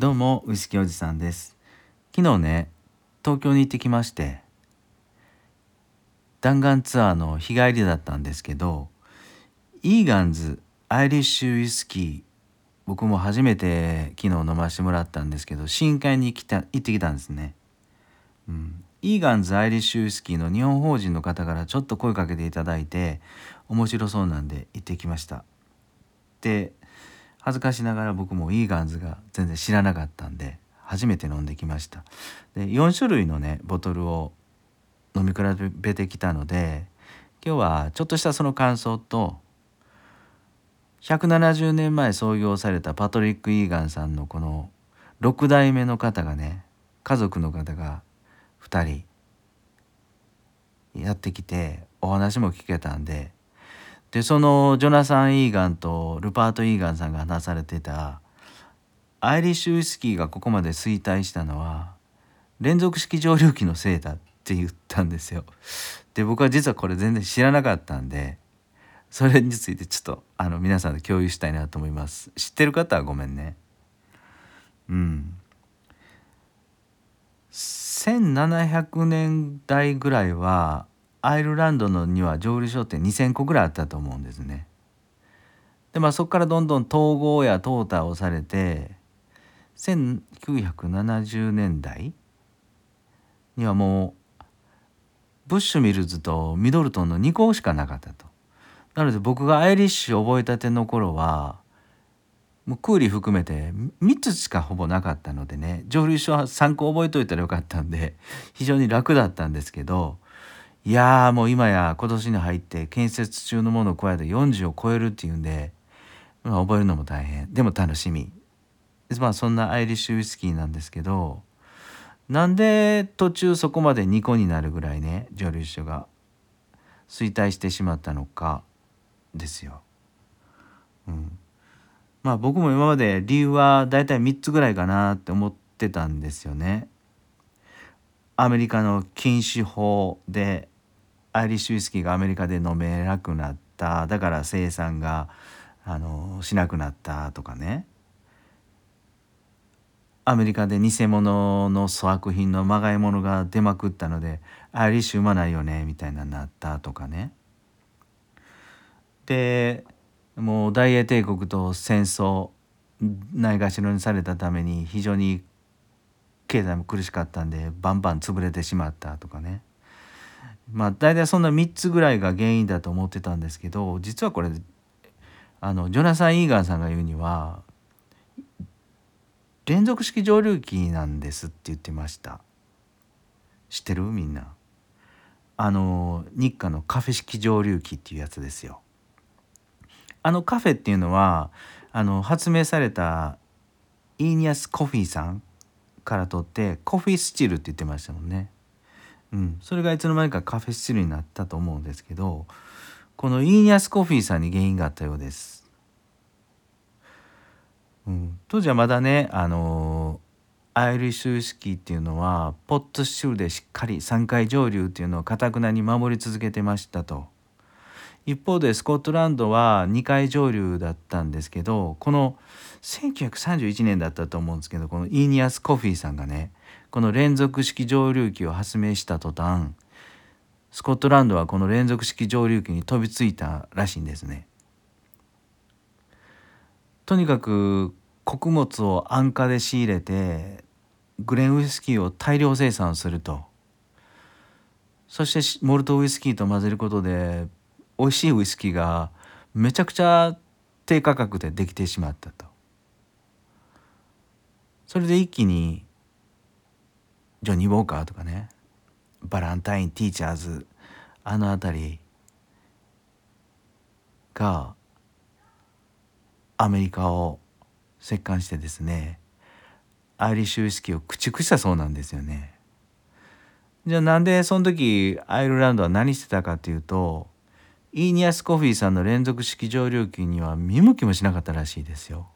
[0.00, 1.58] どうもウイスキーおじさんです。
[2.16, 2.70] 昨日ね
[3.22, 4.40] 東京に行ってきまして
[6.40, 8.88] 弾丸ツアーの日帰りだったんですけど
[9.82, 10.58] イーガンズ
[10.88, 12.22] アイリッシュウイスキー
[12.86, 17.54] 僕も初めて昨日飲ませてもらったんですけど深海に来た行ってきたんですね、
[18.48, 23.20] うん、イーガンズアイリッシュウイスキーの日本法人の方からちょっと声かけていただいて
[23.68, 25.44] 面白そうなんで行ってきました。
[26.40, 26.72] で
[27.40, 32.04] 恥ずかしながら僕もイーガンズが全然知らなかったんで初めて飲んできました。
[32.54, 34.32] で4種類のねボトルを
[35.16, 35.38] 飲み比
[35.76, 36.86] べてきたので
[37.44, 39.38] 今日はちょっとしたその感想と
[41.02, 44.70] 170年前創業されたパトリック・イーガンさんのこの
[45.22, 46.64] 6代目の方がね
[47.02, 48.02] 家族の方が
[48.62, 49.04] 2
[50.94, 53.32] 人やってきてお話も聞けたんで
[54.10, 58.20] でそのジョナサン・イーガンとルパート・イーガンさんが話されてた
[59.20, 61.92] アイリッシュウイスキーがここまで衰退したのは
[62.60, 65.44] 連続式蒸留機のせいだって言ったんですよ。
[66.14, 68.38] で僕は実はこれ全然知らなかったんで
[69.10, 72.30] それについてちょっとあの皆さんで共有したいなと思います。
[72.36, 73.56] 知ってる方はごめんね。
[74.88, 75.34] うん。
[77.52, 80.86] 1700年代ぐらいは
[81.22, 84.66] アイルランドのには蒸留所って2,000個ぐらいあったと思うんですね。
[85.92, 88.92] でまあそこからどんどん統合や淘汰をされて
[89.76, 92.12] 1970年代
[93.56, 94.44] にはもう
[95.46, 98.26] ブッシュミルズとミドルトンの2個しかなかったと。
[98.94, 101.60] なので僕がアイリッシュ覚えたての頃は
[102.66, 108.14] もうクーリー含めて3つしかほぼなかったのでね蒸留所は3個覚えといたらよかったんで
[108.52, 110.18] 非常に楽だったんですけど
[110.84, 115.72] いやもう今や今年に入って建設中のものを加えて40を超えるっていうんで、
[116.42, 118.32] まあ、覚えるのも大変でも楽しみ
[119.18, 121.42] まあそんなアイリッシュウイスキーなんですけど
[122.30, 126.06] なんで途中そこまで2個になるぐらいね蒸留所が
[127.08, 128.62] 衰退してしまったのか
[129.34, 129.80] ですよ。
[131.08, 131.38] うん、
[132.22, 136.88] まあ僕も今まで理由は大体3つぐらいかなって思ってたんですよね。
[138.36, 140.69] アメリカの禁止法で
[141.32, 144.06] アイリッシュウイスキーがアメリカで飲めなくなった。
[144.06, 145.28] だから生産が
[145.84, 147.86] あのしなくなったとかね。
[150.24, 157.32] アメリカで偽物の粗悪品のまがいものが出まくったのでアイリッシュうまないよねみたいななったとかね。
[159.26, 159.84] で
[160.36, 162.50] もう大英帝国と戦争
[163.32, 165.42] ないがしろにされたために非常に
[166.48, 169.62] 経済も苦しかったんでバンバン潰れてしまったとかね。
[170.72, 174.50] まあ大体そんな3つぐらいが原因だと思ってたんですけど実はこれ
[175.60, 177.62] あのジョナサン・イーガンさんが言うには
[179.66, 182.40] 連続式蒸留機なんですって言ってました。
[183.68, 184.02] 知ってる？
[184.02, 184.48] みんな。
[185.56, 188.80] あの日課のカフェ式蒸留機っていうやつですよ。
[190.22, 191.50] あのカフェっていうのは
[191.92, 193.38] あの発明された
[194.18, 195.42] イーニアス・コフィーさん
[196.02, 198.50] から取ってコフィースチルって言ってましたもんね。
[199.32, 202.46] うん、それがいつの間にかカフェスチルになったと思うんですけど
[203.16, 205.60] このイーニアス・コフィーさんに原因があったようです。
[208.06, 210.20] うん、当時はまだねあの
[210.72, 217.26] アイリッシュウイスキーっていうのはポットシューでしっかり3回蒸留っていうのをかたくなに守り続けてましたと。
[218.26, 222.36] 一方でスコットランドは2回上流だったんですけどこの
[222.82, 226.52] 1931年だったと思うんですけどこのイーニアス・コフィーさんがね
[226.90, 229.70] この連続式蒸留機を発明した途端
[230.70, 234.46] スコットランドはこの連続式蒸留機に飛びついたらしいんですね。
[237.06, 237.92] とにかく
[238.24, 240.62] 穀物を安価で仕入れて
[241.18, 243.44] グレンウイスキーを大量生産すると
[245.08, 247.46] そしてモルトウイスキーと混ぜることで
[247.98, 249.10] 美味しいウイスキーが
[249.54, 250.36] めちゃくちゃ
[250.86, 252.46] 低価格でできてしまったと。
[254.86, 255.84] それで一気に
[257.42, 258.48] ジョニー・ウォーカーとかね
[259.22, 260.66] バランタイン・ティーチャーズ
[261.24, 261.98] あの辺り
[264.34, 264.74] が
[266.56, 267.38] アメリカを
[267.98, 269.18] 席巻してですね
[270.18, 272.52] アイリッシュウイスキーを駆逐したそうなんですよね。
[273.86, 277.26] じゃあなんでその時アイルランドは何してたかっていうと
[277.92, 282.28] イーニアス・コフィーさんの連続式蒸留機には見向きもしなかったらしいですよ。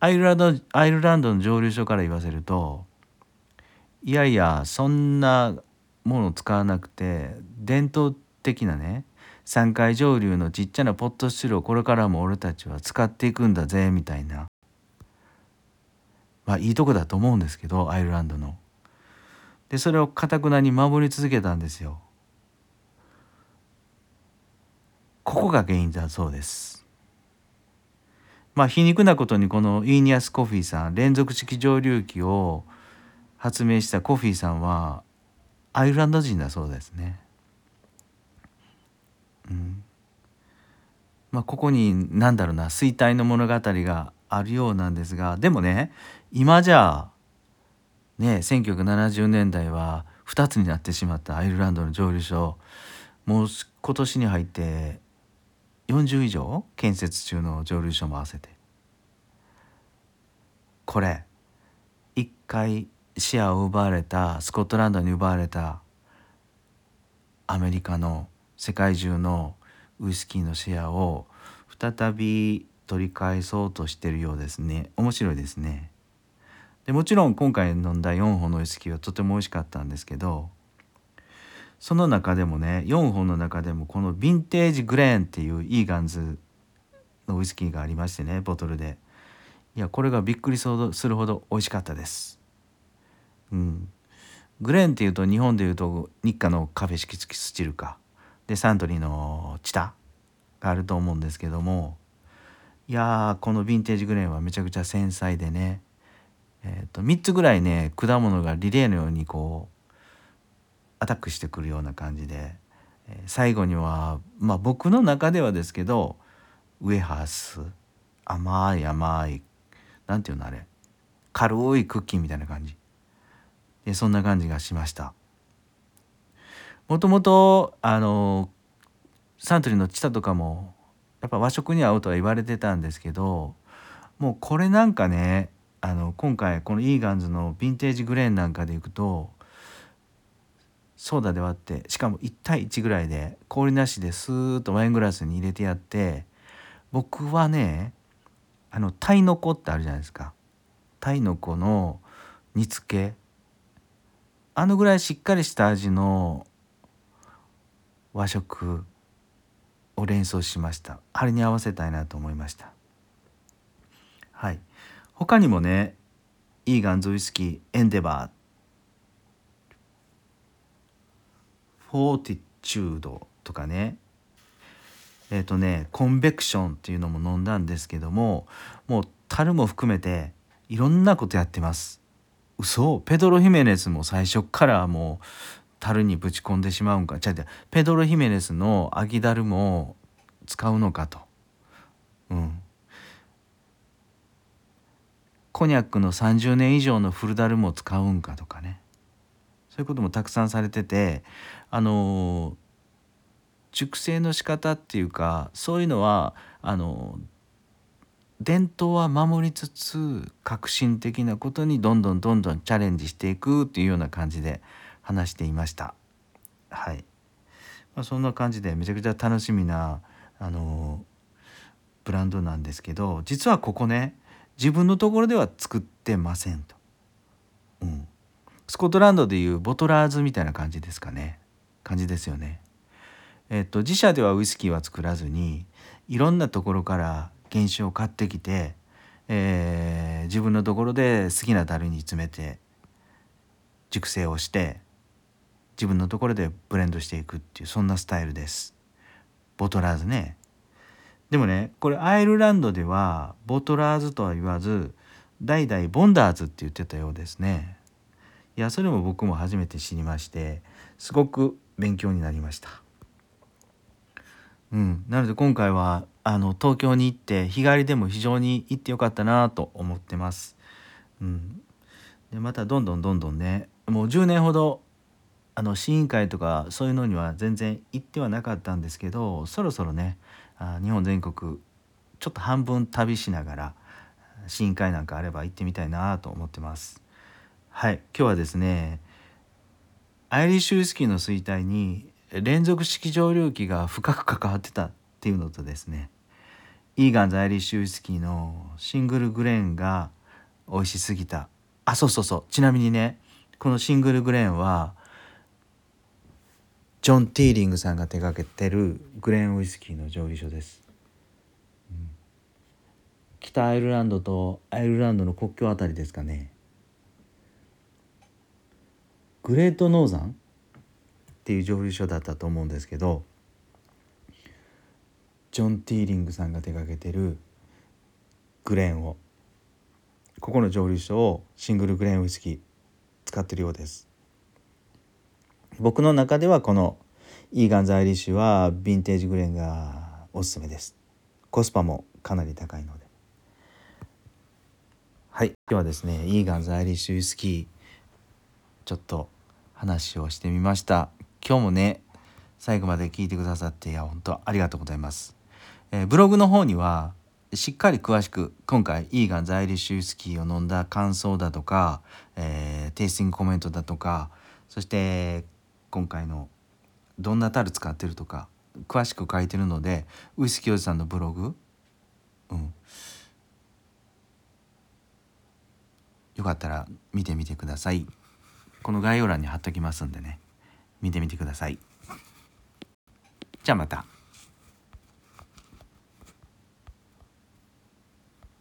[0.00, 2.86] アイルランドアイルランドの蒸留所から言わせると
[4.04, 5.56] いやいやそんな
[6.04, 9.06] ものを使わなくて伝統的なね
[9.46, 14.46] 3回蒸留のちっちゃなポットスチルをこれからも俺たちは使っていくんだぜみたいな
[16.44, 18.56] まあいいとこだと思うんですけどアイルランドの。
[19.70, 21.98] でそれをかたくなに守り続けたんですよ。
[25.22, 26.86] ここが原因だそうです。
[28.54, 32.64] まあ皮肉なことにこのイーニアス・コフィーさん連続式蒸留機を
[33.44, 35.02] 発明したコフィーさんは
[35.74, 37.20] アイルランド人だそうですね。
[39.50, 39.84] うん、
[41.30, 45.92] まあここに何だろうな衰退の物語があるようなんですがでもね
[46.32, 47.10] 今じゃ
[48.18, 52.56] ね1970年代は2つになってしまったアイルランドの蒸留所
[53.26, 53.48] もう
[53.82, 55.00] 今年に入って
[55.88, 58.48] 40以上建設中の蒸留所も合わせて
[60.86, 61.24] これ
[62.16, 65.80] 一回視野を奪われたスコットランドに奪われた
[67.46, 69.54] アメリカの世界中の
[70.00, 71.26] ウイスキーのシェアを
[71.78, 74.90] 再び取り返そうとしてるようですね。
[74.96, 75.90] 面白いですね。
[76.86, 80.50] でもちろん今回飲んだ4本のウイスキーはとても美味しかったんですけど
[81.78, 86.38] その中でもね4本の中でもこのヴィンテージグレーンっていうイーガンズ
[87.26, 88.98] のウイスキーがありましてねボトルで。
[89.76, 92.43] いやこれがびっくりするほど美味しかったです。
[93.52, 93.88] うん。
[94.60, 97.98] グレーンっていうと日本でいうと日課のカフェ式スチルか。
[98.46, 99.94] でサントリーのチタ
[100.60, 101.96] があると思うんですけども。
[102.86, 105.80] いやこのヴィンテージグレーンはめちゃくちゃ繊細でね、
[106.62, 109.94] えー、と3つぐらいね果物がリレーのようにこう
[110.98, 112.56] アタックしてくるような感じで、
[113.08, 116.16] えー、最後にはまあ僕の中ではですけど
[116.82, 117.60] ウエハース。
[118.26, 119.42] 甘い甘い
[120.06, 120.66] なんていうのあれ。
[121.32, 122.76] 軽いクッキーみたいな感じ。
[123.84, 125.12] でそんな感じがしました。
[126.88, 128.50] もともとあの
[129.38, 130.74] サントリーのチタとかも
[131.22, 133.54] やっぱ和食に合うとは言われてたんですけど
[134.18, 135.48] もうこれなんかね
[135.80, 139.30] あの今回このイーガンズのヴィンテージグレーンなんかでいくと
[140.96, 146.24] ソーダで割ってしかも1対1ぐらいで氷なしでスーッとワイングラスに入れてやって
[146.92, 147.92] 僕はね
[148.70, 150.32] あのタイノコってあるじゃないですか。
[151.00, 152.00] タイノコの
[152.54, 153.14] 煮つけ
[154.56, 156.46] あのぐらいしっかりした味の
[158.12, 158.84] 和食
[159.96, 161.00] を連想しました。
[161.12, 162.70] あれに合わせたいなと思いました。
[164.30, 164.60] はい。
[165.14, 165.96] 他にもね
[166.66, 168.30] イーガンズウイスキーエンデバー。
[171.90, 173.96] フォーティチュードとかね。
[175.32, 178.46] えっ、ー、とねコンベクションっていうのも飲んだんですけども
[178.86, 180.32] もう樽も含めて
[180.68, 182.03] いろんなことやってます。
[182.58, 183.00] 嘘？
[183.04, 185.24] ペドロ・ヒメネスも最初からもう
[185.80, 187.18] 樽にぶち込んでしまうんか？
[187.20, 187.34] ちゃう
[187.70, 189.96] ペドロ・ヒメネスのアギダルも
[190.46, 191.18] 使うのかと。
[192.30, 192.60] うん。
[195.52, 198.80] コニャックの30年以上のフルダルも使うんかとかね
[199.70, 201.22] そういうこともたくさんされてて
[201.70, 202.56] あの
[203.70, 207.20] 熟成の仕方っていうかそういうのはあの
[208.44, 214.60] 伝統は守りつつ革新的なことにどんどんどんどんチャレンジしていくっていうような感じで
[215.00, 215.94] 話していました。
[216.68, 217.04] はい、
[217.94, 220.02] まあ、そんな感じでめちゃくちゃ楽しみな
[220.38, 221.02] あの
[222.04, 224.14] ブランドなんですけど実はここね
[224.58, 226.76] 自分のところでは作ってませんと。
[227.80, 228.06] うん、
[228.68, 231.38] スコットランドでいうボトラーズみたいな感じですかね
[231.82, 232.60] 感じですよね。
[233.48, 235.64] えっと自社ではウイスキーは作らずに
[236.08, 238.74] いろんなところから原酒を買ってきて、
[239.28, 242.58] えー、自分のところで好きな樽に詰めて
[243.90, 244.80] 熟成をして
[245.76, 248.74] 自分のところでブレンドしていくっていうそんなスタイルです。
[249.56, 250.36] ボトラーズね。
[251.30, 254.92] でもねこれアイルランドではボトラーズとは言わず
[255.42, 257.76] 代々ボンダーズって言ってたようですね。
[258.56, 260.62] いやそれも僕も初めて知りまして
[260.96, 262.68] すごく勉強になりました。
[264.72, 265.04] うん。
[265.08, 270.56] なので今回はあの東京に行って日帰りでも非常に行ってよかったなと思ってます。
[271.20, 271.60] うん。
[272.32, 274.80] でまたどんどんどんどんねもう10年ほど
[275.54, 280.16] あの試飲会とかそういうのには全然行ってはなかったんですけどそろそろね
[280.58, 281.58] あ日本全国
[282.18, 283.74] ちょっと半分旅しながら
[284.46, 287.02] 試飲会なんかあれば行ってみたいなと思ってます。
[287.68, 288.00] はい。
[288.16, 288.98] 今日はですね
[290.30, 294.90] アイリッシュウイスキーの衰退に連続式蒸留機が深く関わってたっ
[295.20, 296.10] ていうのとですね
[296.96, 300.10] イーガンズアイリッシュウイスキーのシングルグレーンが
[300.70, 301.48] 美味しすぎた。
[301.84, 302.52] あそうそうそう。
[302.52, 303.18] ちなみにね
[303.58, 304.94] このシングルグレーンは
[307.02, 310.82] ジョン・ティーリングさんが手掛けてるグレーンウイスキーの蒸留所です、
[311.90, 312.08] うん、
[313.40, 316.50] 北アイルランドとアイルランドの国境あたりですかね。
[319.42, 320.34] グレートノーザンっ
[321.44, 323.24] ていう蒸留所だったと思うんですけど
[325.54, 327.38] ジョン・ティーリングさんが手掛けてる
[328.64, 329.16] グレーンを。
[330.40, 332.58] ここの蒸留所をシングルグレーンウイスキー
[333.24, 334.08] 使ってるようです。
[335.78, 336.96] 僕の中ではこの
[337.52, 340.96] イーガンズ・アイリッシュはヴィンテージグレーンがおすすめです。
[341.52, 343.06] コスパもかなり高いので。
[345.30, 345.50] はい。
[345.50, 347.66] 今日はですねイーガンズ・アイリッシュウイスキー
[348.84, 349.28] ちょっと
[349.72, 351.10] 話をしてみました。
[351.46, 352.02] 今日もね
[352.58, 355.36] 最後まで聞いてくださっていや本当ありがとうございます、
[355.92, 357.12] えー、ブログの方には
[357.52, 362.02] しっかり詳しく今回イーガンズ・アイリッシュウイスキーを飲んだ感想だとか、
[362.36, 364.30] えー、テイスティングコメントだとか
[364.68, 365.44] そして
[365.90, 366.48] 今回の
[367.18, 368.48] どんな樽使ってるとか
[368.88, 370.04] 詳しく書いてるので
[370.36, 371.54] ウイスキーおじさんのブログ、
[372.50, 372.74] うん、
[376.36, 378.06] よかったら見てみてください。
[378.82, 380.38] この概要欄に貼っときますんでね。
[381.00, 381.78] 見てみてください。
[383.62, 384.04] じゃあまた。